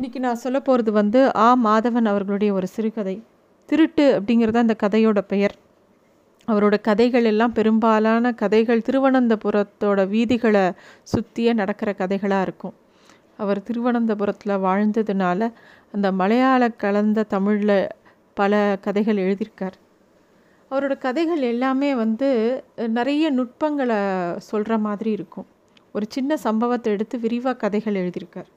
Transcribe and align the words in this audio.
இன்றைக்கி 0.00 0.18
நான் 0.18 0.34
சொல்ல 0.34 0.60
போகிறது 0.60 0.92
வந்து 0.92 1.36
ஆ 1.36 1.56
மாதவன் 1.64 2.04
அவர்களுடைய 2.04 2.52
ஒரு 2.52 2.66
சிறுகதை. 2.66 3.22
திருட்டு 3.66 4.20
அப்படிங்கிறது 4.20 4.56
அந்த 4.56 4.76
கதையோட 4.82 5.20
பெயர். 5.20 5.54
அவரோட 6.46 6.80
கதைகள் 6.80 7.24
எல்லாம் 7.24 7.52
பெரும்பாலான 7.52 8.32
கதைகள் 8.32 8.82
திருவனந்தபுரத்தோட 8.90 10.06
வீதிகளை 10.08 10.72
சுற்றியே 11.02 11.52
நடக்கிற 11.52 11.94
கதைகளாக 11.98 12.40
இருக்கும். 12.40 12.72
அவர் 13.36 13.62
திருவனந்தபுரத்தில் 13.62 14.56
வாழ்ந்ததுனால 14.56 15.52
அந்த 15.92 16.12
மலையாள 16.12 16.68
கலந்த 16.68 17.22
தமிழில் 17.22 17.88
பல 18.34 18.78
கதைகள் 18.80 19.16
எழுதியிருக்கார். 19.16 19.76
அவரோட 20.70 20.98
கதைகள் 20.98 21.42
எல்லாமே 21.42 21.94
வந்து 21.94 22.30
நிறைய 22.88 23.30
நுட்பங்களை 23.30 23.96
சொல்கிற 24.38 24.78
மாதிரி 24.78 25.10
இருக்கும். 25.10 25.46
ஒரு 25.92 26.06
சின்ன 26.08 26.36
சம்பவத்தை 26.36 26.92
எடுத்து 26.92 27.18
விரிவாக 27.18 27.56
கதைகள் 27.56 27.94
எழுதியிருக்கார். 27.94 28.50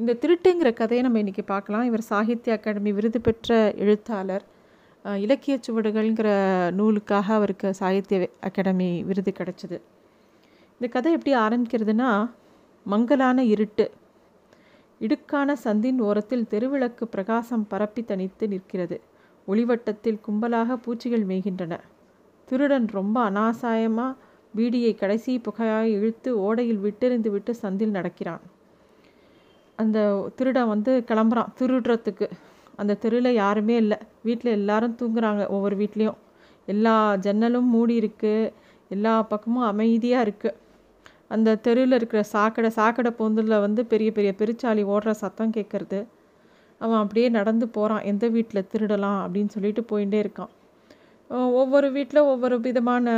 இந்த 0.00 0.12
திருட்டுங்கிற 0.20 0.68
கதையை 0.72 1.00
நம்ம 1.04 1.18
இன்றைக்கி 1.22 1.42
பார்க்கலாம். 1.50 1.82
இவர் 1.88 2.02
சாகித்ய 2.10 2.52
அகாடமி 2.56 2.90
விருது 2.98 3.18
பெற்ற 3.20 3.56
எழுத்தாளர். 3.84 4.44
இலக்கிய 5.04 5.54
சுவடுகள்ங்கிற 5.66 6.28
நூலுக்காக 6.78 7.26
அவருக்கு 7.38 7.68
சாகித்ய 7.80 8.28
அகாடமி 8.48 8.88
விருது 9.08 9.32
கிடச்சிது. 9.38 9.78
இந்த 10.76 10.88
கதை 10.94 11.10
எப்படி 11.16 11.32
ஆரம்பிக்கிறதுனா 11.46 12.10
மங்கலான 12.86 13.44
இருட்டு. 13.54 13.86
இடுக்கான 15.00 15.56
சந்தின் 15.64 15.98
ஓரத்தில் 16.08 16.46
தெருவிளக்கு 16.52 17.06
பிரகாசம் 17.16 17.66
பரப்பி 17.72 18.04
தனித்து 18.04 18.48
நிற்கிறது. 18.52 18.98
ஒளிவட்டத்தில் 19.48 20.18
கும்பலாக 20.28 20.78
பூச்சிகள் 20.86 21.26
மேய்கின்றன. 21.32 21.76
திருடன் 22.48 22.88
ரொம்ப 22.98 23.16
அனாசாயமாக 23.30 24.16
பீடியை 24.54 24.94
கடைசி 25.02 25.34
புகையாக 25.48 25.84
இழுத்து 25.96 26.32
ஓடையில் 26.46 26.82
விட்டெறிந்து 26.86 27.32
விட்டு 27.36 27.54
சந்தில் 27.62 27.96
நடக்கிறான். 27.98 28.42
அந்த 29.80 29.98
திருடன் 30.38 30.72
வந்து 30.74 30.92
கிளம்புறான். 31.10 31.52
திருடுறதுக்கு. 31.58 32.26
அந்த 32.80 32.98
தெருவில் 33.02 33.38
யாருமே 33.42 33.76
இல்லை. 33.84 33.98
வீட்டில் 34.26 34.56
எல்லாரும் 34.58 34.98
தூங்குறாங்க 35.00 35.42
ஒவ்வொரு 35.56 35.76
வீட்லேயும். 35.82 36.18
எல்லா 36.72 36.94
ஜன்னலும் 37.26 37.68
மூடி 37.74 37.94
இருக்குது 38.00 38.50
எல்லா 38.94 39.12
பக்கமும் 39.32 39.68
அமைதியாக 39.72 40.26
இருக்குது 40.26 40.58
அந்த 41.34 41.58
தெருவில் 41.66 41.96
இருக்கிற 41.98 42.20
சாக்கடை 42.34 42.70
சாக்கடை 42.78 43.10
பொந்தில் 43.18 43.62
வந்து 43.64 43.80
பெரிய 43.92 44.10
பெரிய 44.16 44.30
பெருச்சாளி 44.40 44.82
ஓடுற 44.94 45.10
சத்தம் 45.20 45.52
கேட்குறது 45.56 45.98
அவன் 46.80 47.00
அப்படியே 47.02 47.28
நடந்து 47.36 47.66
போகிறான் 47.76 48.06
எந்த 48.10 48.24
வீட்டில் 48.36 48.68
திருடலாம் 48.72 49.20
அப்படின்னு 49.24 49.54
சொல்லிட்டு 49.56 49.82
போயிட்டே 49.90 50.18
இருக்கான். 50.24 50.50
ஒவ்வொரு 51.60 51.88
வீட்டில் 51.96 52.28
ஒவ்வொரு 52.32 52.56
விதமான 52.66 53.14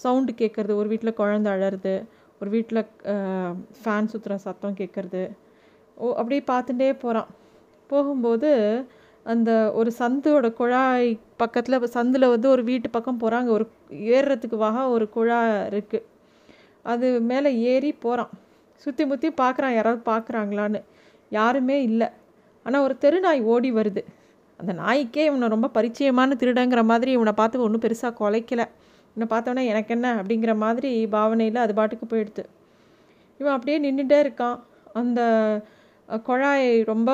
சவுண்டு 0.00 0.32
கேட்குறது 0.40 0.72
ஒரு 0.80 0.88
வீட்டில் 0.92 1.18
குழந்த 1.20 1.48
அழறது. 1.54 1.94
ஒரு 2.40 2.50
வீட்டில் 2.54 2.82
ஃபேன் 3.80 4.10
சுற்றுற 4.12 4.36
சத்தம் 4.46 4.78
கேட்குறது 4.80 5.22
ஓ 5.96 6.12
அப்படியே 6.12 6.42
பார்த்துட்டே 6.52 6.90
போகிறான் 6.98 7.30
போகும்போது 7.90 8.50
அந்த 9.26 9.50
ஒரு 9.74 9.90
சந்தோட 9.98 10.46
குழாய் 10.52 11.10
பக்கத்தில் 11.36 11.94
சந்தில் 11.96 12.32
வந்து 12.34 12.48
ஒரு 12.48 12.62
வீட்டு 12.64 12.88
பக்கம் 12.90 13.20
போகிறாங்க 13.20 13.48
ஒரு 13.48 13.64
ஏறுறதுக்கு 14.16 14.56
வாக 14.56 14.86
ஒரு 14.88 15.06
குழா 15.16 15.40
இருக்குது 15.70 16.06
அது 16.84 17.08
மேலே 17.20 17.50
ஏறி 17.72 17.92
போகிறான் 17.92 18.32
சுற்றி 18.82 19.04
முற்றி 19.04 19.28
பார்க்குறான் 19.42 19.74
யாராவது 19.74 20.00
பார்க்குறாங்களான்னு. 20.10 20.80
யாருமே 21.28 21.82
இல்லை. 21.82 22.08
ஆனால் 22.66 22.84
ஒரு 22.86 22.94
தெருநாய் 23.02 23.40
ஓடி 23.40 23.70
வருது. 23.72 24.02
அந்த 24.60 24.72
நாய்க்கே 24.72 25.22
இவனை 25.24 25.48
ரொம்ப 25.48 25.68
பரிச்சயமான 25.74 26.36
திருடங்கிற 26.40 26.82
மாதிரி 26.84 27.10
இவனை 27.12 27.32
பார்த்து 27.32 27.64
ஒன்றும் 27.66 27.84
பெருசாக 27.84 28.12
குலைக்கலை. 28.20 28.66
இவனை 29.16 29.26
பார்த்தோன்னே 29.34 29.62
எனக்கு 29.66 29.94
என்ன? 29.96 30.08
அப்படிங்கிற 30.20 30.52
மாதிரி 30.56 30.90
பாவனையில் 31.16 31.64
அது 31.64 31.74
பாட்டுக்கு 31.74 32.06
போயிடுது. 32.12 32.44
இவன் 33.40 33.54
அப்படியே 33.56 33.78
நின்றுட்டே 33.86 34.18
இருக்கான். 34.24 34.58
அந்த 34.94 35.20
குழாய் 36.28 36.68
ரொம்ப 36.92 37.10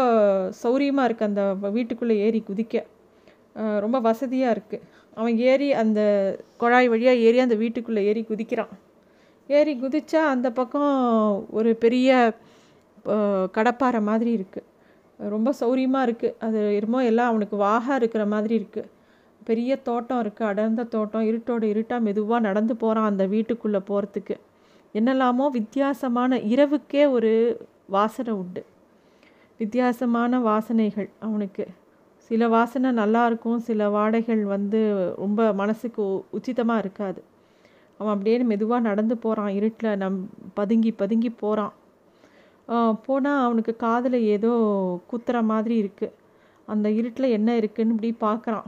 சௌரியமாக 0.62 1.08
இருக்குது 1.08 1.28
அந்த 1.30 1.42
வீட்டுக்குள்ளே 1.76 2.16
ஏறி 2.26 2.40
குதிக்க. 2.48 2.76
ரொம்ப 3.84 3.98
வசதியாக 4.08 4.54
இருக்குது 4.56 4.84
அவன் 5.18 5.36
ஏறி 5.50 5.68
அந்த 5.82 6.00
குழாய் 6.62 6.88
வழியாக 6.92 7.22
ஏறி 7.28 7.38
அந்த 7.44 7.56
வீட்டுக்குள்ளே 7.62 8.02
ஏறி 8.10 8.22
குதிக்கிறான். 8.30 8.72
ஏறி 9.48 9.72
குதித்தா 9.82 10.22
அந்த 10.34 10.48
பக்கம் 10.58 10.92
ஒரு 11.58 11.70
பெரிய 11.84 12.08
கடப்பாறை 13.56 14.00
மாதிரி 14.10 14.30
இருக்குது 14.38 14.66
ரொம்ப 15.34 15.50
சௌரியமாக 15.60 16.06
இருக்குது 16.08 16.36
அது 16.46 16.58
இருமோ 16.78 16.98
எல்லாம் 17.10 17.30
அவனுக்கு 17.32 17.56
வாகா 17.66 17.94
இருக்கிற 18.00 18.24
மாதிரி 18.34 18.54
இருக்குது 18.60 18.90
பெரிய 19.48 19.70
தோட்டம் 19.88 20.20
இருக்குது 20.24 20.48
அடர்ந்த 20.50 20.82
தோட்டம். 20.94 21.26
இருட்டோட 21.30 21.62
இருட்டாக 21.72 22.04
மெதுவாக 22.06 22.46
நடந்து 22.48 22.74
போகிறான் 22.82 23.10
அந்த 23.12 23.24
வீட்டுக்குள்ளே 23.34 23.80
போகிறதுக்கு 23.90 24.36
என்னெல்லாமோ 24.94 25.46
வித்தியாசமான 25.58 26.40
இரவுக்கே 26.54 27.04
ஒரு 27.16 27.32
வாசனை 27.96 28.32
உண்டு. 28.42 28.62
வித்தியாசமான 29.60 30.40
வாசனைகள் 30.40 31.08
அவனுக்கு. 31.20 31.64
சில 32.30 32.48
வாசனை 32.48 32.90
நல்லா 32.92 33.26
இருக்கும் 33.26 33.60
சில 33.60 33.88
வாடைகள் 33.90 34.42
வந்து 34.44 34.80
ரொம்ப 35.16 35.52
மனசுக்கு 35.52 36.02
உச்சிதமாக 36.30 36.82
இருக்காது. 36.84 37.20
அவன் 38.00 38.14
அப்படியே 38.14 38.38
மெதுவாக 38.52 38.80
நடந்து 38.80 39.14
போகிறான் 39.16 39.52
இருட்டில் 39.54 39.98
நம் 39.98 40.18
பதுங்கி 40.54 40.90
பதுங்கி 40.92 41.30
போகிறான் 41.30 41.74
போனால் 43.06 43.44
அவனுக்கு 43.44 43.76
காதில் 43.76 44.18
ஏதோ 44.34 44.52
குத்துற 45.12 45.42
மாதிரி 45.42 45.76
இருக்குது 45.82 46.16
அந்த 46.68 46.88
இருட்டில் 46.90 47.28
என்ன 47.28 47.50
இருக்குதுன்னு 47.58 47.94
இப்படி 47.94 48.10
பார்க்குறான் 48.20 48.66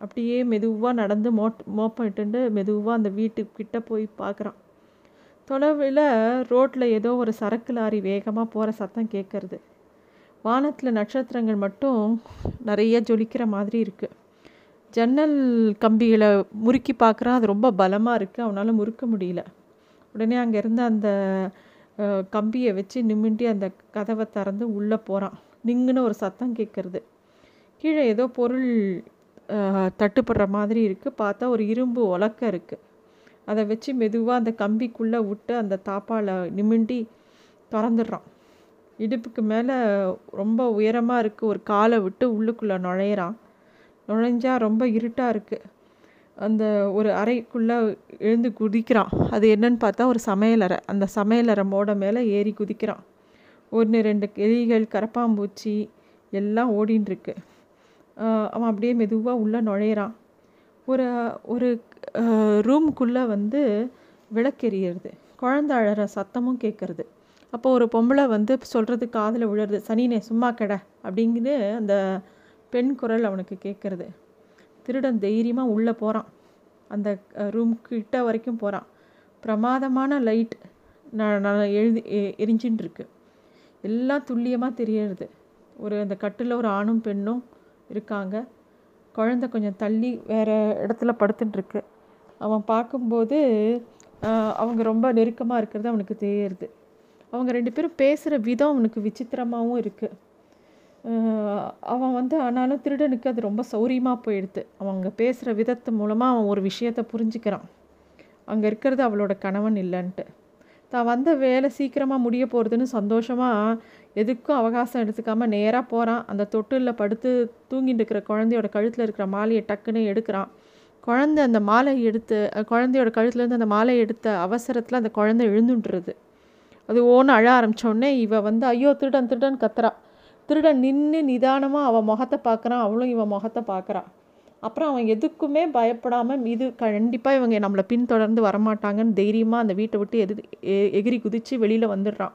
அப்படியே 0.00 0.38
மெதுவாக 0.44 0.92
நடந்து 0.92 1.30
மோட் 1.32 1.60
மோப்பிட்டு 1.76 2.40
மெதுவாக 2.48 2.98
அந்த 2.98 3.10
வீட்டுக்கிட்ட 3.10 3.78
போய் 3.80 4.06
பார்க்குறான் 4.18 4.58
தொலைவில் 5.48 6.04
ரோட்டில் 6.48 6.86
ஏதோ 6.88 7.10
ஒரு 7.16 7.32
சரக்கு 7.32 7.72
லாரி 7.72 8.00
வேகமாக 8.00 8.52
போகிற 8.52 8.70
சத்தம் 8.70 9.12
கேட்குறது 9.12 9.58
வானத்தில் 10.44 10.96
நட்சத்திரங்கள் 10.98 11.62
மட்டும் 11.64 12.00
நிறைய 12.64 13.00
ஜொலிக்கிற 13.08 13.42
மாதிரி 13.46 13.78
இருக்குது 13.84 14.14
ஜன்னல் 14.92 15.38
கம்பிகளை 15.78 16.28
முறுக்கி 16.64 16.92
பார்க்குறான் 17.02 17.38
அது 17.38 17.46
ரொம்ப 17.46 17.70
பலமாக 17.70 18.18
இருக்குது 18.20 18.44
அவனால் 18.44 18.78
முறுக்க 18.80 19.06
முடியல. 19.06 19.40
உடனே 20.14 20.36
அங்கே 20.36 20.58
இருந்த 20.58 20.82
அந்த 20.82 21.08
கம்பியை 22.30 22.70
வச்சு 22.72 22.98
நிமிண்டி 23.02 23.44
அந்த 23.52 23.66
கதவை 23.96 24.26
திறந்து 24.36 24.64
உள்ளே 24.78 24.98
போகிறான் 25.08 25.36
நிங்குன்னு 25.66 26.06
ஒரு 26.08 26.14
சத்தம் 26.14 26.56
கேட்குறது 26.58 27.00
கீழே 27.82 28.02
ஏதோ 28.12 28.26
பொருள் 28.38 28.68
தட்டுப்படுற 30.00 30.44
மாதிரி 30.48 30.80
இருக்குது 30.88 31.18
பார்த்தா 31.22 31.48
ஒரு 31.48 31.64
இரும்பு 31.72 32.00
உலக்க 32.14 32.40
இருக்குது 32.52 32.84
அதை 33.44 33.64
வச்சு 33.66 33.90
மெதுவாக 33.94 34.40
அந்த 34.40 34.52
கம்பிக்குள்ளே 34.62 35.18
விட்டு 35.26 35.52
அந்த 35.56 35.80
தாப்பால் 35.88 36.30
நிமிண்டி 36.58 36.98
திறந்துடுறான். 37.72 38.26
இடுப்புக்கு 39.04 39.42
மேலே 39.52 39.74
ரொம்ப 40.40 40.60
உயரமாக 40.78 41.22
இருக்குது 41.22 41.50
ஒரு 41.52 41.60
காலை 41.70 41.98
விட்டு 42.04 42.26
உள்ளுக்குள்ளே 42.36 42.76
நுழையிறான். 42.86 43.36
நுழைஞ்சால் 44.08 44.62
ரொம்ப 44.66 44.82
இருட்டாக 44.96 45.34
இருக்குது 45.34 45.66
அந்த 46.46 46.64
ஒரு 46.98 47.10
அறைக்குள்ளே 47.20 47.76
எழுந்து 48.18 48.48
குதிக்கிறான். 48.60 49.12
அது 49.34 49.46
என்னன்னு 49.56 49.78
பார்த்தா 49.84 50.04
ஒரு 50.12 50.20
சமையலறை. 50.30 50.78
அந்த 50.92 51.04
சமையலறை 51.14 51.64
மோட 51.74 51.90
மேலே 52.02 52.20
ஏறி 52.36 52.54
குதிக்கிறான். 52.58 53.02
ஒன்று 53.70 54.00
ரெண்டு 54.08 54.26
எலிகள் 54.46 54.84
கரப்பாம்பூச்சி 54.94 55.74
எல்லாம் 56.30 56.70
ஓடின்ட்டுருக்கு 56.78 57.34
அவன் 58.54 58.68
அப்படியே 58.70 58.92
மெதுவாக 59.00 59.42
உள்ளே 59.44 59.58
நுழையிறான். 59.68 60.14
ஒரு 60.86 61.06
ஒரு 61.54 61.68
ரூம்குள்ளே 62.68 63.22
வந்து 63.34 63.60
விளக்கெறியிறது. 64.30 65.10
குழந்த 65.40 65.70
அழற 65.80 66.02
சத்தமும் 66.16 66.60
கேட்குறது 66.64 67.04
அப்போ 67.52 67.70
ஒரு 67.70 67.86
பொம்பளை 67.92 68.24
வந்து 68.26 68.58
சொல்கிறது 68.62 69.08
காதில் 69.08 69.48
விழுறது 69.48 69.78
சனினே 69.88 70.18
சும்மா 70.18 70.50
கெட 70.50 70.72
அப்படிங்கிற 71.04 71.50
அந்த 71.74 71.94
பெண் 72.70 72.92
குரல் 72.94 73.22
அவனுக்கு 73.22 73.56
கேட்குறது 73.64 74.06
திருடன் 74.82 75.18
தைரியமாக 75.18 75.68
உள்ளே 75.68 75.92
போகிறான் 75.92 76.28
அந்த 76.88 77.08
ரூம் 77.50 77.74
கிட்ட 77.82 78.16
வரைக்கும் 78.22 78.56
போகிறான் 78.56 78.86
பிரமாதமான 79.42 80.18
லைட் 80.20 80.56
நான் 81.12 81.44
எழுதி 81.80 82.00
எரிஞ்சின்னு 82.44 82.82
இருக்கு. 82.84 83.04
எல்லாம் 83.82 84.24
துல்லியமாக 84.24 84.72
தெரியறது. 84.74 85.26
ஒரு 85.76 85.96
அந்த 86.00 86.14
கட்டில் 86.16 86.52
ஒரு 86.52 86.68
ஆணும் 86.68 87.00
பெண்ணும் 87.00 87.42
இருக்காங்க. 87.90 88.36
குழந்த 89.14 89.48
கொஞ்சம் 89.48 89.76
தள்ளி 89.76 90.10
வேறு 90.26 90.56
இடத்துல 90.84 91.12
படுத்துட்டுருக்கு 91.20 91.80
அவன் 92.38 92.64
பார்க்கும்போது 92.64 93.38
அவங்க 94.56 94.82
ரொம்ப 94.82 95.06
நெருக்கமாக 95.12 95.60
இருக்கிறது 95.60 95.88
அவனுக்கு 95.88 96.14
தெரியுது 96.24 96.66
அவங்க 97.32 97.50
ரெண்டு 97.58 97.72
பேரும் 97.76 97.98
பேசுகிற 98.02 98.34
விதம் 98.48 98.72
அவனுக்கு 98.74 99.00
விசித்திரமாகவும் 99.06 99.80
இருக்குது 99.82 100.14
அவன் 101.94 102.14
வந்து 102.18 102.36
ஆனாலும் 102.44 102.80
திருடனுக்கு 102.84 103.28
அது 103.30 103.40
ரொம்ப 103.48 103.62
சௌரியமாக 103.72 104.18
போயிடுது. 104.24 104.62
அவங்க 104.82 105.08
பேசுகிற 105.20 105.50
விதத்து 105.60 105.90
மூலமாக 105.98 106.32
அவன் 106.34 106.50
ஒரு 106.52 106.62
விஷயத்தை 106.68 107.02
புரிஞ்சுக்கிறான். 107.12 107.66
அங்கே 108.52 108.66
இருக்கிறது 108.70 109.02
அவளோட 109.08 109.32
கணவன் 109.44 109.78
இல்லைன்ட்டு. 109.84 110.24
தான் 110.92 111.06
வந்த 111.10 111.30
வேலை 111.44 111.68
சீக்கிரமாக 111.76 112.24
முடிய 112.24 112.44
போகிறதுன்னு 112.52 112.88
சந்தோஷமாக 112.96 113.78
எதுக்கும் 114.22 114.58
அவகாசம் 114.60 115.02
எடுத்துக்காமல் 115.04 115.52
நேராக 115.54 115.84
போகிறான் 115.92 116.22
அந்த 116.32 116.48
தொட்டிலில் 116.54 116.98
படுத்து 117.00 117.30
தூங்கிட்டு 117.70 118.00
இருக்கிற 118.00 118.20
குழந்தையோட 118.30 118.68
கழுத்தில் 118.76 119.04
இருக்கிற 119.06 119.26
மாலையை 119.36 119.62
டக்குன்னு 119.70 120.02
எடுக்கிறான். 120.12 120.50
குழந்தை 121.06 121.40
அந்த 121.48 121.58
மாலை 121.70 121.92
எடுத்து 122.10 122.38
குழந்தையோட 122.70 123.10
கழுத்துலேருந்து 123.16 123.58
அந்த 123.60 123.70
மாலை 123.76 123.94
எடுத்த 124.04 124.36
அவசரத்தில் 124.46 125.00
அந்த 125.00 125.10
குழந்தை 125.18 125.44
எழுந்துன்றது. 125.50 126.14
அது 126.88 127.00
ஓன்னு 127.14 127.32
அழ 127.38 127.46
ஆரம்பித்தோடனே 127.58 128.10
இவன் 128.24 128.44
வந்து 128.48 128.64
ஐயோ 128.72 128.90
திருடன் 129.00 129.30
திருடன் 129.30 129.62
கத்துறா. 129.62 129.90
திருடன் 130.48 130.80
நின்று 130.84 131.20
நிதானமாக 131.30 131.88
அவன் 131.90 132.08
முகத்தை 132.10 132.38
பார்க்குறான் 132.48 132.84
அவளும் 132.86 133.12
இவன் 133.14 133.32
முகத்தை 133.34 133.62
பார்க்குறான் 133.72 134.08
அப்புறம் 134.66 134.90
அவன் 134.90 135.08
எதுக்குமே 135.14 135.62
பயப்படாமல் 135.76 136.44
இது 136.52 136.66
கண்டிப்பாக 136.82 137.38
இவங்க 137.38 137.56
நம்மளை 137.64 137.84
பின்தொடர்ந்து 137.92 138.40
வரமாட்டாங்கன்னு 138.46 139.18
தைரியமாக 139.20 139.64
அந்த 139.64 139.74
வீட்டை 139.80 139.96
விட்டு 140.02 140.18
எது 140.24 140.34
எகிரி 140.98 141.18
குதித்து 141.24 141.58
வெளியில் 141.62 141.92
வந்துடுறான். 141.94 142.34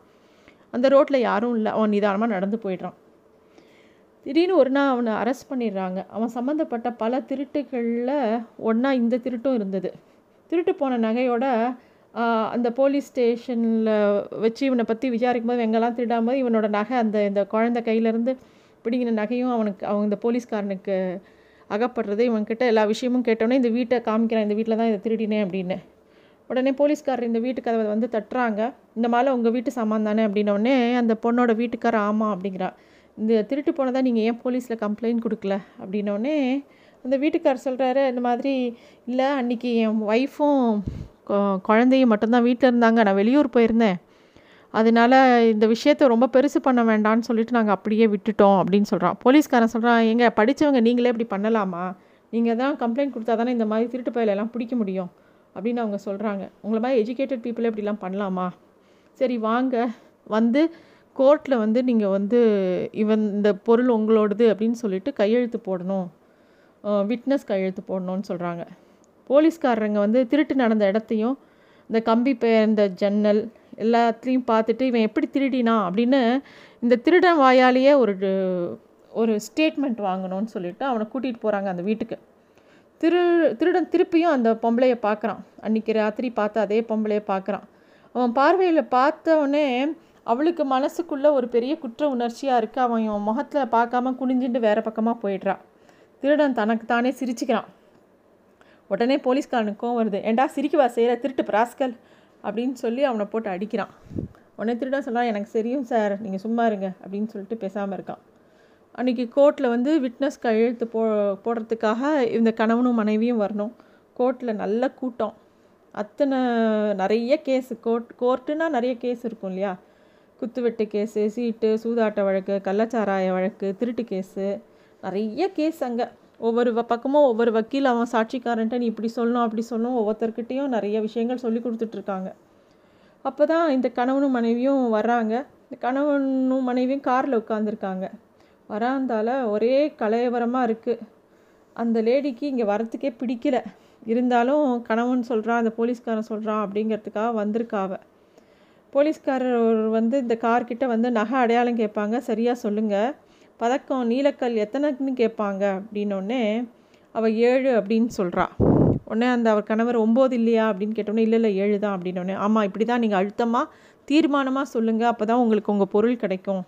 அந்த 0.75 0.87
ரோட்டில் 0.93 1.25
யாரும் 1.29 1.55
இல்லை. 1.57 1.71
அவன் 1.77 1.93
நிதானமாக 1.95 2.33
நடந்து 2.35 2.57
போயிடுறான். 2.63 2.97
திடீர்னு 4.25 4.55
ஒரு 4.61 4.71
நாள் 4.75 4.91
அவனை 4.93 5.13
அரெஸ்ட் 5.21 5.49
பண்ணிடுறாங்க. 5.51 5.99
அவன் 6.15 6.33
சம்மந்தப்பட்ட 6.37 6.87
பல 7.03 7.21
திருட்டுகளில் 7.29 8.17
ஒன்றா 8.69 8.91
இந்த 9.01 9.19
திருட்டும் 9.25 9.57
இருந்தது. 9.59 9.91
திருட்டு 10.51 10.73
போன 10.75 10.99
நகையோட 11.07 11.45
அந்த 12.55 12.67
போலீஸ் 12.79 13.09
ஸ்டேஷனில் 13.11 13.91
வச்சு 14.45 14.63
இவனை 14.69 14.85
பற்றி 14.89 15.07
விசாரிக்கும் 15.15 15.51
போது 15.51 15.65
எங்கெல்லாம் 15.65 15.97
திருடாமல் 15.99 16.39
இவனோட 16.41 16.67
நகை 16.77 16.95
அந்த 17.03 17.17
இந்த 17.29 17.41
குழந்த 17.53 17.79
கையிலேருந்து 17.87 18.33
பிடிங்கின 18.85 19.15
நகையும் 19.21 19.53
அவனுக்கு 19.55 19.83
அவங்க 19.89 20.05
இந்த 20.09 20.19
போலீஸ்காரனுக்கு 20.25 20.95
அகப்படுறது. 21.69 22.23
இவன்கிட்ட 22.29 22.63
எல்லா 22.71 22.83
விஷயமும் 22.91 23.25
கேட்டோன்னே 23.27 23.57
இந்த 23.61 23.69
வீட்டை 23.77 23.97
காமிக்கிறான் 24.07 24.45
இந்த 24.47 24.55
வீட்டில் 24.59 24.79
தான் 24.79 24.89
இதை 24.91 24.99
திருடினேன் 25.05 25.43
அப்படின்னு. 25.45 25.77
உடனே 26.49 26.71
போலீஸ்காரர் 26.79 27.29
இந்த 27.29 27.39
வீட்டு 27.45 27.59
கதவை 27.65 27.85
வந்து 27.93 28.07
தட்டுறாங்க. 28.15 28.61
இந்த 28.97 29.07
மாதிரி 29.13 29.33
உங்கள் 29.37 29.53
வீட்டு 29.55 29.71
சாமான் 29.77 30.07
தானே? 30.09 30.23
அப்படின்னோடனே 30.27 30.75
அந்த 31.01 31.13
பொண்ணோட 31.25 31.51
வீட்டுக்காரர் 31.61 32.05
ஆமாம் 32.09 32.33
அப்படிங்கிறா. 32.35 32.69
இந்த 33.17 33.43
திருட்டு 33.49 33.71
போனதாக 33.77 34.05
நீங்கள் 34.07 34.25
ஏன் 34.29 34.41
போலீஸில் 34.43 34.81
கம்ப்ளைண்ட் 34.83 35.23
கொடுக்கல? 35.25 35.55
அப்படின்னோடனே 35.81 36.35
அந்த 37.05 37.15
வீட்டுக்காரர் 37.23 37.65
சொல்கிறாரு 37.67 38.01
இந்த 38.11 38.23
மாதிரி 38.27 38.53
இல்லை 39.11 39.29
அன்றைக்கி 39.39 39.69
என் 39.85 40.03
ஒய்ஃபும் 40.11 40.81
குழந்தையும் 41.67 42.11
மட்டும்தான் 42.13 42.45
வீட்டில் 42.47 42.69
இருந்தாங்க. 42.71 42.99
நான் 43.07 43.19
வெளியூர் 43.21 43.49
போயிருந்தேன். 43.55 43.97
அதனால் 44.79 45.15
இந்த 45.53 45.65
விஷயத்த 45.73 46.07
ரொம்ப 46.13 46.27
பெருசு 46.35 46.59
பண்ண 46.67 46.81
வேண்டாம்னு 46.89 47.27
சொல்லிட்டு 47.29 47.57
நாங்கள் 47.57 47.75
அப்படியே 47.77 48.05
விட்டுட்டோம் 48.13 48.57
அப்படின்னு 48.61 48.89
சொல்கிறான் 48.91 49.17
போலீஸ்காரன் 49.23 49.73
சொல்கிறான் 49.73 50.01
எங்கே 50.11 50.27
படித்தவங்க 50.37 50.81
நீங்களே 50.87 51.11
இப்படி 51.13 51.27
பண்ணலாமா? 51.33 51.83
நீங்கள் 52.35 52.59
தான் 52.61 52.77
கம்ப்ளைண்ட் 52.83 53.13
கொடுத்தா 53.15 53.35
தானே 53.41 53.55
இந்த 53.57 53.67
மாதிரி 53.71 53.89
திருட்டு 53.93 54.11
பயிலெல்லாம் 54.17 54.51
பிடிக்க 54.53 54.75
முடியும். 54.81 55.09
அப்படின்னு 55.55 55.81
அவங்க 55.83 55.97
சொல்கிறாங்க 56.05 56.43
உங்களை 56.63 56.79
மாதிரி 56.83 57.01
எஜுகேட்டட் 57.03 57.43
பீப்புளே 57.45 57.71
இப்படிலாம் 57.71 58.01
பண்ணலாமா? 58.05 58.47
சரி 59.19 59.37
வாங்க. 59.49 59.75
வந்து 60.35 60.61
கோர்ட்டில் 61.15 61.61
வந்து 61.63 61.79
நீங்கள் 61.89 62.13
வந்து 62.17 62.39
இவன் 63.03 63.23
இந்த 63.37 63.49
பொருள் 63.67 63.89
உங்களோடது 63.95 64.45
அப்படின்னு 64.51 64.77
சொல்லிட்டு 64.83 65.11
கையெழுத்து 65.19 65.59
போடணும். 65.67 66.07
விட்னஸ் 67.09 67.49
கையெழுத்து 67.49 67.83
போடணும்னு 67.89 68.29
சொல்கிறாங்க 68.29 68.63
போலீஸ்காரங்க 69.31 69.99
வந்து 70.05 70.21
திருட்டு 70.31 70.55
நடந்த 70.63 70.85
இடத்தையும் 70.91 71.35
இந்த 71.89 71.99
கம்பி 72.09 72.33
இந்த 72.67 72.83
ஜன்னல் 73.01 73.41
எல்லாத்துலேயும் 73.83 74.47
பார்த்துட்டு 74.51 74.83
இவன் 74.89 75.07
எப்படி 75.07 75.27
திருடினா 75.35 75.75
அப்படின்னு 75.87 76.21
இந்த 76.83 76.95
திருடன் 77.05 77.39
வாயாலேயே 77.43 77.93
ஒரு 78.03 78.13
ஒரு 79.11 79.33
ஸ்டேட்மெண்ட் 79.45 79.99
வாங்கணும்னு 80.07 80.53
சொல்லிட்டு 80.55 80.83
அவனை 80.89 81.05
கூட்டிகிட்டு 81.13 81.43
போகிறாங்க 81.45 81.67
அந்த 81.73 81.83
வீட்டுக்கு. 81.89 82.17
திரு 83.01 83.21
திருடன் 83.59 83.89
திருப்பியும் 83.93 84.35
அந்த 84.37 84.49
பொம்பளையை 84.63 84.97
பார்க்குறான். 85.07 85.41
அன்றைக்கி 85.65 85.91
ராத்திரி 85.99 86.29
பார்த்து 86.39 86.57
அதே 86.65 86.79
பொம்பளையை 86.89 87.23
பார்க்குறான். 87.31 87.65
அவன் 88.15 88.33
பார்வையில் 88.39 88.91
பார்த்தவொடனே 88.97 89.65
அவளுக்கு 90.31 90.63
மனசுக்குள்ளே 90.75 91.29
ஒரு 91.37 91.47
பெரிய 91.55 91.73
குற்ற 91.83 92.09
உணர்ச்சியாக 92.15 92.59
இருக்குது 92.61 92.85
அவன் 92.87 93.03
இவன் 93.07 93.27
முகத்தில் 93.29 93.71
பார்க்காம 93.75 94.13
குனிஞ்சுட்டு 94.19 94.59
வேறு 94.67 94.81
பக்கமாக 94.87 95.17
போயிடுறான் 95.23 95.61
திருடன் 96.23 96.57
தனக்கு 96.59 96.85
தானே 96.85 97.11
சிரிச்சுக்கிறான். 97.19 97.69
உடனே 98.91 99.15
போலீஸ்காரனுக்கும் 99.17 99.97
வருது. 99.99 100.17
ஏண்டா 100.23 100.45
சிரிக்கவா? 100.55 100.85
செய்கிற 100.85 101.15
திருட்டு 101.15 101.43
பிராஸ்கல். 101.43 101.93
அப்படின்னு 102.43 102.73
சொல்லி 102.83 103.03
அவனை 103.03 103.25
போட்டு 103.25 103.49
அடிக்கிறான். 103.49 103.91
உடனே 104.55 104.77
திருட 104.79 104.99
சொன்னால் 104.99 105.25
எனக்கு 105.25 105.49
சரியும் 105.57 105.87
சார் 105.91 106.13
நீங்கள் 106.21 106.39
சும்மா 106.39 106.63
இருங்க 106.65 106.87
அப்படின்னு 107.03 107.27
சொல்லிட்டு 107.27 107.57
பேசாமல் 107.57 107.97
இருக்கான். 107.97 108.21
அன்றைக்கி 108.97 109.25
கோர்ட்டில் 109.35 109.73
வந்து 109.75 109.91
விட்னஸ் 110.01 110.39
கையெழுத்து 110.39 110.87
போ 110.87 111.01
போடுறதுக்காக 111.45 112.31
இந்த 112.31 112.51
கணவனும் 112.51 112.99
மனைவியும் 113.01 113.41
வரணும். 113.41 113.71
கோர்ட்டில் 114.17 114.59
நல்ல 114.63 114.89
கூட்டம். 115.01 115.33
அத்தனை 115.91 116.37
நிறைய 116.93 117.39
கேஸு. 117.45 117.73
கோர்ட் 117.79 118.09
கோர்ட்டுனா 118.19 118.69
நிறைய 118.69 118.93
கேஸ் 118.97 119.25
இருக்கும் 119.25 119.49
இல்லையா? 119.49 119.73
குத்துவெட்டு 120.39 120.85
கேஸு 120.95 121.25
சீட்டு 121.35 121.79
சூதாட்ட 121.83 122.23
வழக்கு 122.23 122.61
கள்ளச்சாராய 122.63 123.29
வழக்கு 123.37 123.75
திருட்டு 123.79 124.05
கேஸு. 124.11 124.47
நிறைய 125.01 125.49
கேஸ் 125.51 125.81
அங்கே. 125.83 126.07
ஒவ்வொரு 126.47 126.71
பக்கமும் 126.91 127.27
ஒவ்வொரு 127.31 127.51
வக்கீல் 127.57 127.89
அவன் 127.91 128.11
சாட்சிக்காரன்ட்ட 128.13 128.77
நீ 128.81 128.85
இப்படி 128.91 129.09
சொல்லணும் 129.17 129.45
அப்படி 129.45 129.63
சொல்லணும் 129.71 129.97
ஒவ்வொருத்தர்கிட்டையும் 129.99 130.73
நிறைய 130.75 130.97
விஷயங்கள் 131.07 131.43
சொல்லி 131.45 131.59
கொடுத்துட்ருக்காங்க. 131.65 132.29
அப்போ 133.25 133.43
தான் 133.51 133.65
இந்த 133.75 133.87
கணவனும் 133.97 134.35
மனைவியும் 134.37 134.83
வர்றாங்க. 134.97 135.33
இந்த 135.65 135.77
கணவனும் 135.85 136.67
மனைவியும் 136.69 137.07
காரில் 137.09 137.39
உட்காந்துருக்காங்க 137.41 138.05
வராந்தால 138.73 139.29
ஒரே 139.53 139.75
கலையவரமாக 140.01 140.67
இருக்குது 140.67 141.03
அந்த 141.75 141.97
லேடிக்கு 142.07 142.45
இங்கே 142.51 142.65
வரத்துக்கே 142.73 143.11
பிடிக்கல. 143.21 143.57
இருந்தாலும் 144.11 144.65
கணவன் 144.87 145.27
சொல்கிறான் 145.31 145.61
அந்த 145.61 145.71
போலீஸ்காரன் 145.79 146.29
சொல்கிறான் 146.29 146.61
அப்படிங்கிறதுக்காக 146.65 147.31
வந்திருக்காவ. 147.41 147.91
போலீஸ்காரர் 148.93 149.59
வந்து 149.97 150.15
இந்த 150.23 150.35
கார்கிட்ட 150.45 150.85
வந்து 150.93 151.09
நகை 151.17 151.37
அடையாளம் 151.43 151.81
கேட்பாங்க. 151.81 152.17
சரியாக 152.29 152.57
சொல்லுங்கள் 152.65 153.11
பதக்கம் 153.61 154.07
நீலக்கல் 154.11 154.55
எத்தனைன்னு 154.63 155.11
கேட்பாங்க? 155.19 155.63
அப்படின்னோடனே 155.79 156.39
அவள் 157.15 157.33
ஏழு 157.49 157.69
அப்படின்னு 157.79 158.09
சொல்கிறா 158.17 158.45
உடனே 159.09 159.27
அந்த 159.35 159.47
அவர் 159.53 159.67
கணவர் 159.69 159.97
ஒம்பது 160.03 160.33
இல்லையா? 160.39 160.65
அப்படின்னு 160.71 160.95
கேட்டோன்னே 160.97 161.23
இல்லை 161.25 161.37
இல்லை 161.39 161.51
ஏழு 161.63 161.75
தான். 161.83 161.95
அப்படின்னோடனே 161.95 162.35
ஆமாம் 162.45 162.65
இப்படி 162.69 162.85
தான் 162.91 163.01
நீங்கள் 163.03 163.19
அழுத்தமாக 163.21 163.65
தீர்மானமாக 164.07 164.71
சொல்லுங்கள் 164.73 165.11
அப்போ 165.11 165.25
தான் 165.31 165.41
உங்களுக்கு 165.43 165.73
உங்கள் 165.75 165.91
பொருள் 165.95 166.17
கிடைக்கும். 166.23 166.63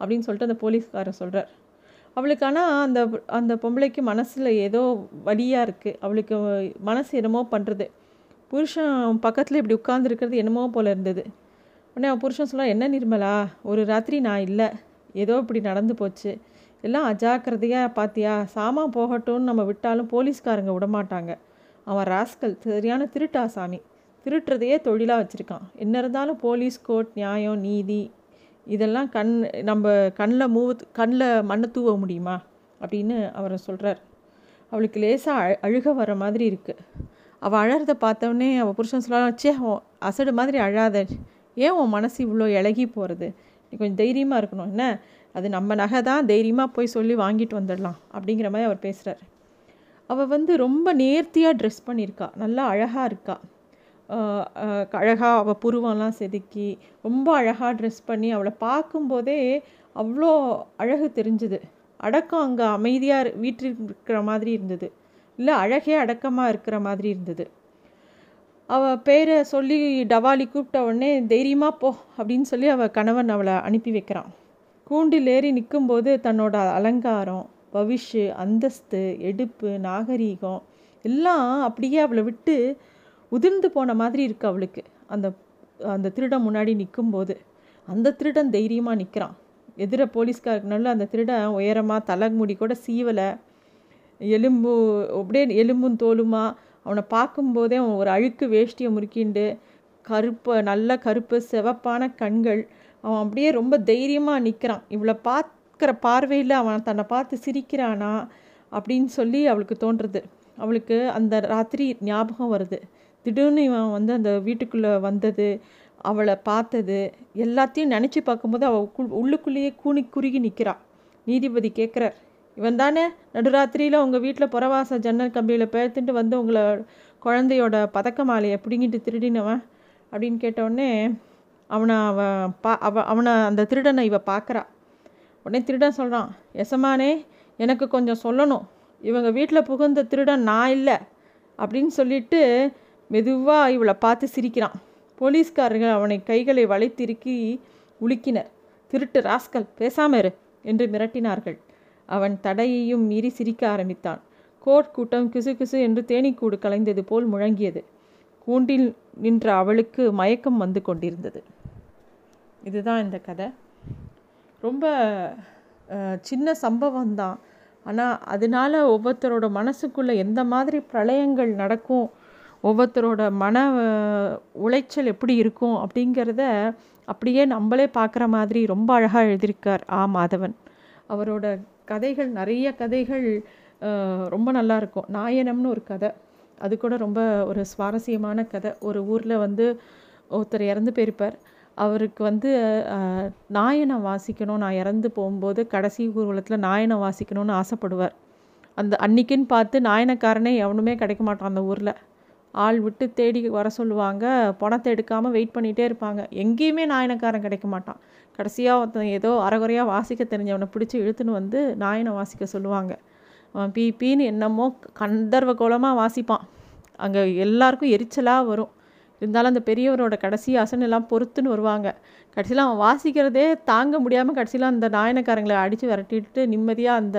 அப்படின்னு 0.00 0.24
சொல்லிட்டு 0.26 0.48
அந்த 0.48 0.58
போலீஸ்காரர் 0.64 1.18
சொல்கிறார் 1.20 1.50
அவளுக்கு 2.16 2.44
ஆனால் 2.48 2.72
அந்த 2.86 3.00
அந்த 3.38 3.52
பொம்பளைக்கு 3.62 4.02
மனசில் 4.12 4.50
ஏதோ 4.66 4.82
வழியாக 5.28 5.66
இருக்குது 5.68 5.98
அவளுக்கு 6.04 6.36
மனசு 6.90 7.12
என்னமோ 7.20 7.40
பண்ணுறது 7.54 7.86
புருஷன் 8.50 9.22
பக்கத்தில் 9.26 9.60
இப்படி 9.60 9.76
உட்காந்துருக்கிறது 9.80 10.42
என்னமோ 10.42 10.62
போல் 10.74 10.92
இருந்தது. 10.94 11.24
உடனே 11.96 12.08
அவன் 12.10 12.22
புருஷன் 12.24 12.50
சொல்ல 12.50 12.74
என்ன 12.74 12.88
நிர்மலா? 12.96 13.36
ஒரு 13.70 13.82
ராத்திரி 13.92 14.18
நான் 14.28 14.44
இல்லை. 14.50 14.68
ஏதோ 15.22 15.34
இப்படி 15.42 15.60
நடந்து 15.68 15.94
போச்சு. 16.00 16.32
எல்லாம் 16.84 17.06
அஜாக்கிரதையாக 17.12 17.88
பார்த்தியா 17.98 18.32
சாமான் 18.54 18.94
போகட்டும்னு 18.96 19.48
நம்ம 19.50 19.62
விட்டாலும் 19.70 20.10
போலீஸ்காரங்க 20.14 20.72
விடமாட்டாங்க. 20.76 21.32
அவன் 21.86 22.08
ராஸ்கல் 22.14 22.54
சரியான 22.66 23.08
திருட்டா 23.14 23.42
சாமி. 23.56 23.78
திருட்டுறதையே 24.26 24.76
தொழிலாக 24.86 25.20
வச்சுருக்கான். 25.22 25.66
என்ன 25.84 25.94
இருந்தாலும் 26.02 26.38
போலீஸ் 26.46 26.78
கோர்ட் 26.88 27.10
நியாயம் 27.20 27.60
நீதி 27.66 28.02
இதெல்லாம் 28.66 29.08
கண் 29.16 29.32
நம்ம 29.68 29.92
கண்ணில் 30.20 30.52
மூவ 30.54 30.70
கண்ணில் 30.98 31.26
மண்ணை 31.50 31.68
தூவ 31.76 31.92
முடியுமா? 32.02 32.36
அப்படின்னு 32.80 33.16
அவரை 33.38 33.58
சொல்கிறார் 33.66 34.00
அவளுக்கு 34.72 34.98
லேசாக 35.02 35.42
அழு 35.42 35.56
அழுக 35.66 35.92
வர 36.00 36.14
மாதிரி 36.22 36.44
இருக்குது 36.52 36.82
அவள் 37.42 37.60
அழகிறத 37.62 37.94
பார்த்தவொடனே 38.04 38.48
அவள் 38.62 38.76
புருஷன் 38.78 39.04
சொல்லலாம் 39.04 39.36
சே 39.42 39.50
அசடு 40.08 40.32
மாதிரி 40.38 40.58
அழாத. 40.66 41.04
ஏன் 41.64 41.76
உன் 41.80 41.94
மனசு 41.96 42.18
இவ்வளோ 42.24 42.46
இழகி 42.58 42.84
போகிறது 42.96 43.28
நீ 43.68 43.74
கொஞ்சம் 43.78 44.00
தைரியமாக 44.02 44.40
இருக்கணும். 44.40 44.70
என்ன? 44.74 44.84
அது 45.34 45.46
நம்ம 45.56 45.74
நகை 45.82 46.00
தான் 46.10 46.28
தைரியமாக 46.32 46.74
போய் 46.76 46.94
சொல்லி 46.96 47.14
வாங்கிட்டு 47.24 47.54
வந்துடலாம் 47.60 47.98
அப்படிங்கிற 48.16 48.48
மாதிரி 48.52 48.68
அவர் 48.70 48.84
பேசுகிறார் 48.86 49.22
அவள் 50.10 50.30
வந்து 50.34 50.52
ரொம்ப 50.64 50.88
நேர்த்தியாக 51.02 51.58
ட்ரெஸ் 51.60 51.86
பண்ணியிருக்கா. 51.88 52.26
நல்லா 52.42 52.64
அழகாக 52.72 53.06
இருக்கா. 53.10 53.36
அழகாக 55.00 55.32
அவள் 55.42 55.60
புருவம்லாம் 55.64 56.16
செதுக்கி 56.18 56.68
ரொம்ப 57.06 57.28
அழகாக 57.40 57.70
ட்ரெஸ் 57.78 58.02
பண்ணி 58.10 58.28
அவளை 58.36 58.52
பார்க்கும்போதே 58.66 59.40
அவ்வளோ 59.96 60.30
அழகு 60.82 61.06
தெரிஞ்சுது. 61.18 61.58
அடக்கம் 62.00 62.44
அங்கே 62.46 62.66
அமைதியாக 62.76 63.32
வீட்டில் 63.44 63.68
இருக்கிற 63.88 64.18
மாதிரி 64.30 64.50
இருந்தது. 64.58 64.88
இல்லை 65.38 65.54
அழகே 65.64 65.94
அடக்கமாக 66.04 66.52
இருக்கிற 66.52 66.76
மாதிரி 66.86 67.08
இருந்தது. 67.14 67.44
அவள் 68.68 69.02
பேரை 69.06 69.36
சொல்லி 69.52 69.78
டவாலி 70.12 70.44
கூப்பிட்ட 70.52 70.78
உடனே 70.86 71.10
தைரியமாக 71.32 71.74
போ 71.82 71.90
அப்படின்னு 72.18 72.46
சொல்லி 72.52 72.68
அவள் 72.74 72.94
கணவன் 72.96 73.30
அவளை 73.34 73.54
அனுப்பி 73.66 73.90
வைக்கிறான். 73.96 74.30
கூண்டில் 74.86 75.28
ஏறி 75.34 75.50
நிற்கும்போது 75.58 76.10
தன்னோட 76.26 76.56
அலங்காரம் 76.78 77.46
பவிஷு 77.74 78.24
அந்தஸ்து 78.42 79.00
எடுப்பு 79.28 79.70
நாகரீகம் 79.86 80.60
எல்லாம் 81.04 81.48
அப்படியே 81.68 81.98
அவளை 82.06 82.22
விட்டு 82.28 82.56
உதிர்ந்து 83.32 83.68
போன 83.76 83.94
மாதிரி 84.02 84.22
இருக்குது 84.28 84.50
அவளுக்கு. 84.52 84.82
அந்த 85.14 85.26
அந்த 85.94 86.10
திருடன் 86.16 86.46
முன்னாடி 86.46 86.72
நிற்கும்போது 86.82 87.34
அந்த 87.88 88.14
திருடன் 88.18 88.54
தைரியமாக 88.56 89.00
நிற்கிறான் 89.00 89.34
எதிர 89.84 90.02
போலீஸ்காரனால 90.14 90.92
அந்த 90.94 91.08
திருடன் 91.12 91.56
உயரமாக 91.58 92.06
தலைமுடி 92.10 92.54
கூட 92.56 92.74
சீவலை. 92.86 93.28
எலும்பு 94.20 94.72
அப்படியே 95.18 95.44
எலும்பும் 95.62 95.98
தோலுமா 96.02 96.44
அவனை 96.86 97.02
பார்க்கும்போதே 97.08 97.76
அவன் 97.76 97.98
ஒரு 98.00 98.10
அழுக்கு 98.10 98.46
வேஷ்டியை 98.48 98.90
முறுக்கிண்டு 98.96 99.44
கருப்பு 100.04 100.54
நல்ல 100.62 100.90
கருப்பு 100.98 101.36
சிவப்பான 101.50 102.02
கண்கள். 102.14 102.62
அவன் 103.04 103.22
அப்படியே 103.24 103.48
ரொம்ப 103.50 103.74
தைரியமாக 103.90 104.44
நிற்கிறான் 104.46 104.84
இவளை 104.88 105.14
பார்க்குற 105.28 105.90
பார்வையில் 106.00 106.54
அவன் 106.60 106.86
தன்னை 106.88 107.04
பார்த்து 107.04 107.36
சிரிக்கிறானா 107.46 108.12
அப்படின்னு 108.72 109.10
சொல்லி 109.18 109.40
அவளுக்கு 109.46 109.76
தோன்றுறது. 109.84 110.20
அவளுக்கு 110.58 110.96
அந்த 111.10 111.34
ராத்திரி 111.52 111.86
ஞாபகம் 112.00 112.52
வருது. 112.54 112.78
திடீர்னு 113.26 113.62
இவன் 113.62 113.90
வந்து 113.90 114.12
அந்த 114.12 114.30
வீட்டுக்குள்ளே 114.38 114.92
வந்தது 115.08 115.48
அவளை 116.02 116.34
பார்த்தது 116.50 116.98
எல்லாத்தையும் 117.44 117.92
நினச்சி 117.94 118.20
பார்க்கும்போது 118.20 118.64
அவள் 118.66 119.10
உள்ளுக்குள்ளேயே 119.20 119.70
கூணி 119.82 120.02
குறுகி 120.08 120.40
நிற்கிறாள் 120.46 120.80
நீதிபதி 121.26 121.70
கேட்குறார் 121.76 122.16
இவன் 122.56 122.76
தானே 122.76 123.04
நடுராத்திரியில் 123.34 124.02
உங்கள் 124.04 124.20
வீட்டில் 124.20 124.52
புறவாச 124.54 124.98
ஜன்னல் 124.98 125.34
கம்பியில் 125.36 125.72
பேர்த்துட்டு 125.74 126.12
வந்து 126.12 126.38
உங்களை 126.40 126.62
குழந்தையோட 127.22 127.76
பதக்க 127.86 128.24
மாலையை 128.24 128.58
பிடுங்கிட்டு 128.64 128.98
திருடினவன் 129.06 129.62
அப்படின்னு 130.12 130.36
கேட்டவுடனே 130.36 130.90
அவனை 131.70 131.96
அவன் 132.10 132.52
பா 132.60 132.72
அவ 132.78 133.04
அவனை 133.04 133.32
அந்த 133.32 133.64
திருடனை 133.64 134.04
இவ 134.04 134.20
பார்க்குறா 134.26 134.62
உடனே 135.46 135.64
திருடன் 135.64 135.98
சொல்கிறான் 136.00 136.30
எசமானே 136.52 137.10
எனக்கு 137.56 137.88
கொஞ்சம் 137.88 138.22
சொல்லணும். 138.22 138.64
இவங்க 139.02 139.30
வீட்டில் 139.30 139.62
புகுந்த 139.62 140.02
திருடன் 140.02 140.42
நான் 140.42 140.70
இல்லை. 140.70 140.96
அப்படின்னு 141.58 141.92
சொல்லிட்டு 141.98 142.40
மெதுவாக 143.10 143.72
இவளை 143.72 143.94
பார்த்து 143.94 144.26
சிரிக்கிறான். 144.28 144.76
போலீஸ்காரர்கள் 145.18 145.96
அவனை 145.98 146.22
கைகளை 146.22 146.66
வளைத்திருக்கி 146.66 147.36
உலுக்கினர். 148.00 148.50
திருட்டு 148.90 149.20
ராஸ்கல் 149.20 149.68
பேசாம 149.78 150.16
இரு 150.16 150.30
என்று 150.62 150.86
மிரட்டினார்கள். 150.86 151.56
அவன் 152.08 152.34
தடையையும் 152.46 153.04
மீறி 153.10 153.30
சிரிக்க 153.38 153.62
ஆரம்பித்தான். 153.74 154.20
கோட் 154.66 154.94
கூட்டம் 154.96 155.28
கிசு 155.34 155.52
கிசு 155.58 155.78
என்று 155.86 156.02
தேனீக்கூடு 156.10 156.56
கலைந்தது 156.64 157.02
போல் 157.10 157.26
முழங்கியது. 157.32 157.82
கூண்டில் 158.46 158.88
நின்ற 159.24 159.46
அவளுக்கு 159.60 160.02
மயக்கம் 160.20 160.58
வந்து 160.64 160.80
கொண்டிருந்தது. 160.88 161.40
இதுதான் 162.68 163.02
இந்த 163.04 163.18
கதை. 163.28 163.46
ரொம்ப 164.62 164.84
சின்ன 166.28 166.54
சம்பவம் 166.64 167.14
தான் 167.20 167.36
ஆனால் 167.86 168.14
அதனால் 168.34 168.76
ஒவ்வொருத்தரோட 168.92 169.46
மனசுக்குள்ளே 169.58 170.14
எந்த 170.24 170.40
மாதிரி 170.52 170.78
பிரளயங்கள் 170.92 171.52
நடக்கும் 171.62 172.06
ஒவ்வொருத்தரோட 172.64 173.22
மன 173.42 173.56
உளைச்சல் 174.66 175.10
எப்படி 175.12 175.34
இருக்கும் 175.42 175.76
அப்படிங்கிறத 175.82 176.42
அப்படியே 177.08 177.42
நம்மளே 177.54 177.86
பார்க்குற 177.98 178.24
மாதிரி 178.36 178.60
ரொம்ப 178.72 178.90
அழகாக 178.94 179.28
எழுதியிருக்கார் 179.28 179.82
ஆ 179.98 180.00
மாதவன். 180.16 180.54
அவரோட 181.14 181.46
கதைகள் 181.90 182.30
நிறைய 182.38 182.66
கதைகள் 182.80 183.26
ரொம்ப 184.34 184.48
நல்லா 184.58 184.76
இருக்கும். 184.82 185.08
நாயனம்னு 185.18 185.72
ஒரு 185.74 185.82
கதை. 185.90 186.10
அது 186.64 186.74
கூட 186.82 186.94
ரொம்ப 187.04 187.20
ஒரு 187.48 187.62
சுவாரஸ்யமான 187.72 188.44
கதை. 188.52 188.70
ஒரு 188.88 189.00
ஊரில் 189.12 189.42
வந்து 189.44 189.64
ஒருத்தர் 190.36 190.64
இறந்து 190.72 190.92
போயிருப்பார். 190.96 191.36
அவருக்கு 191.84 192.22
வந்து 192.28 192.50
நாயனம் 193.56 194.06
வாசிக்கணும். 194.08 194.62
நான் 194.64 194.78
இறந்து 194.82 195.08
போகும்போது 195.16 195.60
கடைசி 195.74 196.04
ஊர்வலத்தில் 196.18 196.64
நாயனம் 196.68 197.04
வாசிக்கணும்னு 197.06 197.56
ஆசைப்படுவார். 197.60 198.14
அந்த 198.78 198.94
அன்னைக்குன்னு 199.06 199.46
பார்த்து 199.54 199.76
நாயனக்காரனே 199.80 200.52
எவனுமே 200.64 200.94
கிடைக்க 201.02 201.22
மாட்டான் 201.28 201.50
அந்த 201.52 201.62
ஊரில். 201.70 201.92
ஆள் 202.54 202.78
விட்டு 202.84 203.04
தேடி 203.18 203.40
வர 203.56 203.68
சொல்லுவாங்க. 203.78 204.24
பணத்தை 204.62 204.88
எடுக்காமல் 204.94 205.34
வெயிட் 205.36 205.54
பண்ணிகிட்டே 205.56 205.84
இருப்பாங்க. 205.88 206.20
எங்கேயுமே 206.42 206.84
நாயனக்காரன் 206.92 207.44
கிடைக்க 207.46 207.66
மாட்டான். 207.74 207.98
கடைசியாக 208.38 208.80
ஒருத்தன் 208.80 209.10
ஏதோ 209.18 209.30
அறகுறையாக 209.46 209.90
வாசிக்க 209.92 210.22
தெரிஞ்சவனை 210.32 210.68
பிடிச்சி 210.74 210.96
இழுத்துன்னு 211.02 211.38
வந்து 211.40 211.60
நாயனை 211.82 212.12
வாசிக்க 212.18 212.46
சொல்லுவாங்க. 212.54 212.92
அவன் 213.54 213.72
பீ 213.76 213.84
பீன்னு 214.00 214.24
என்னமோ 214.32 214.64
கந்தர்வ 215.00 215.52
கோலமாக 215.60 215.98
வாசிப்பான். 216.02 216.44
அங்கே 217.04 217.22
எல்லாருக்கும் 217.44 217.92
எரிச்சலாக 217.96 218.48
வரும். 218.50 218.72
இருந்தாலும் 219.20 219.50
அந்த 219.52 219.62
பெரியவரோட 219.68 220.14
கடைசி 220.24 220.50
அசனெல்லாம் 220.62 221.06
பொறுத்துன்னு 221.12 221.52
வருவாங்க. 221.54 221.88
கடைசியில் 222.36 222.64
அவன் 222.64 222.80
வாசிக்கிறதே 222.86 223.46
தாங்க 223.70 223.98
முடியாமல் 224.04 224.36
கடைசியில் 224.38 224.72
அந்த 224.72 224.88
நாயனக்காரங்களை 224.96 225.56
அடித்து 225.64 225.86
விரட்டிட்டு 225.90 226.42
நிம்மதியாக 226.54 227.02
அந்த 227.02 227.18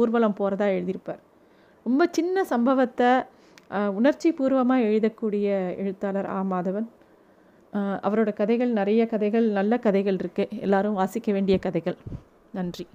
ஊர்வலம் 0.00 0.36
போகிறதா 0.40 0.66
எழுதியிருப்பார். 0.76 1.20
ரொம்ப 1.86 2.02
சின்ன 2.18 2.44
சம்பவத்தை 2.52 3.10
உணர்ச்சி 3.70 4.32
பூர்வமாக 4.32 4.80
எழுதக்கூடிய 4.80 5.76
எழுத்தாளர் 5.76 6.26
ஆ. 6.26 6.46
மாதவன். 6.50 6.86
அவரோட 7.72 8.32
கதைகள் 8.32 8.68
நிறைய 8.68 9.06
கதைகள் 9.06 9.48
நல்ல 9.48 9.78
கதைகள் 9.78 10.16
இருக்குது 10.16 10.60
எல்லாரும் 10.60 10.94
வாசிக்க 10.94 11.32
வேண்டிய 11.32 11.58
கதைகள். 11.58 11.96
நன்றி. 12.52 12.86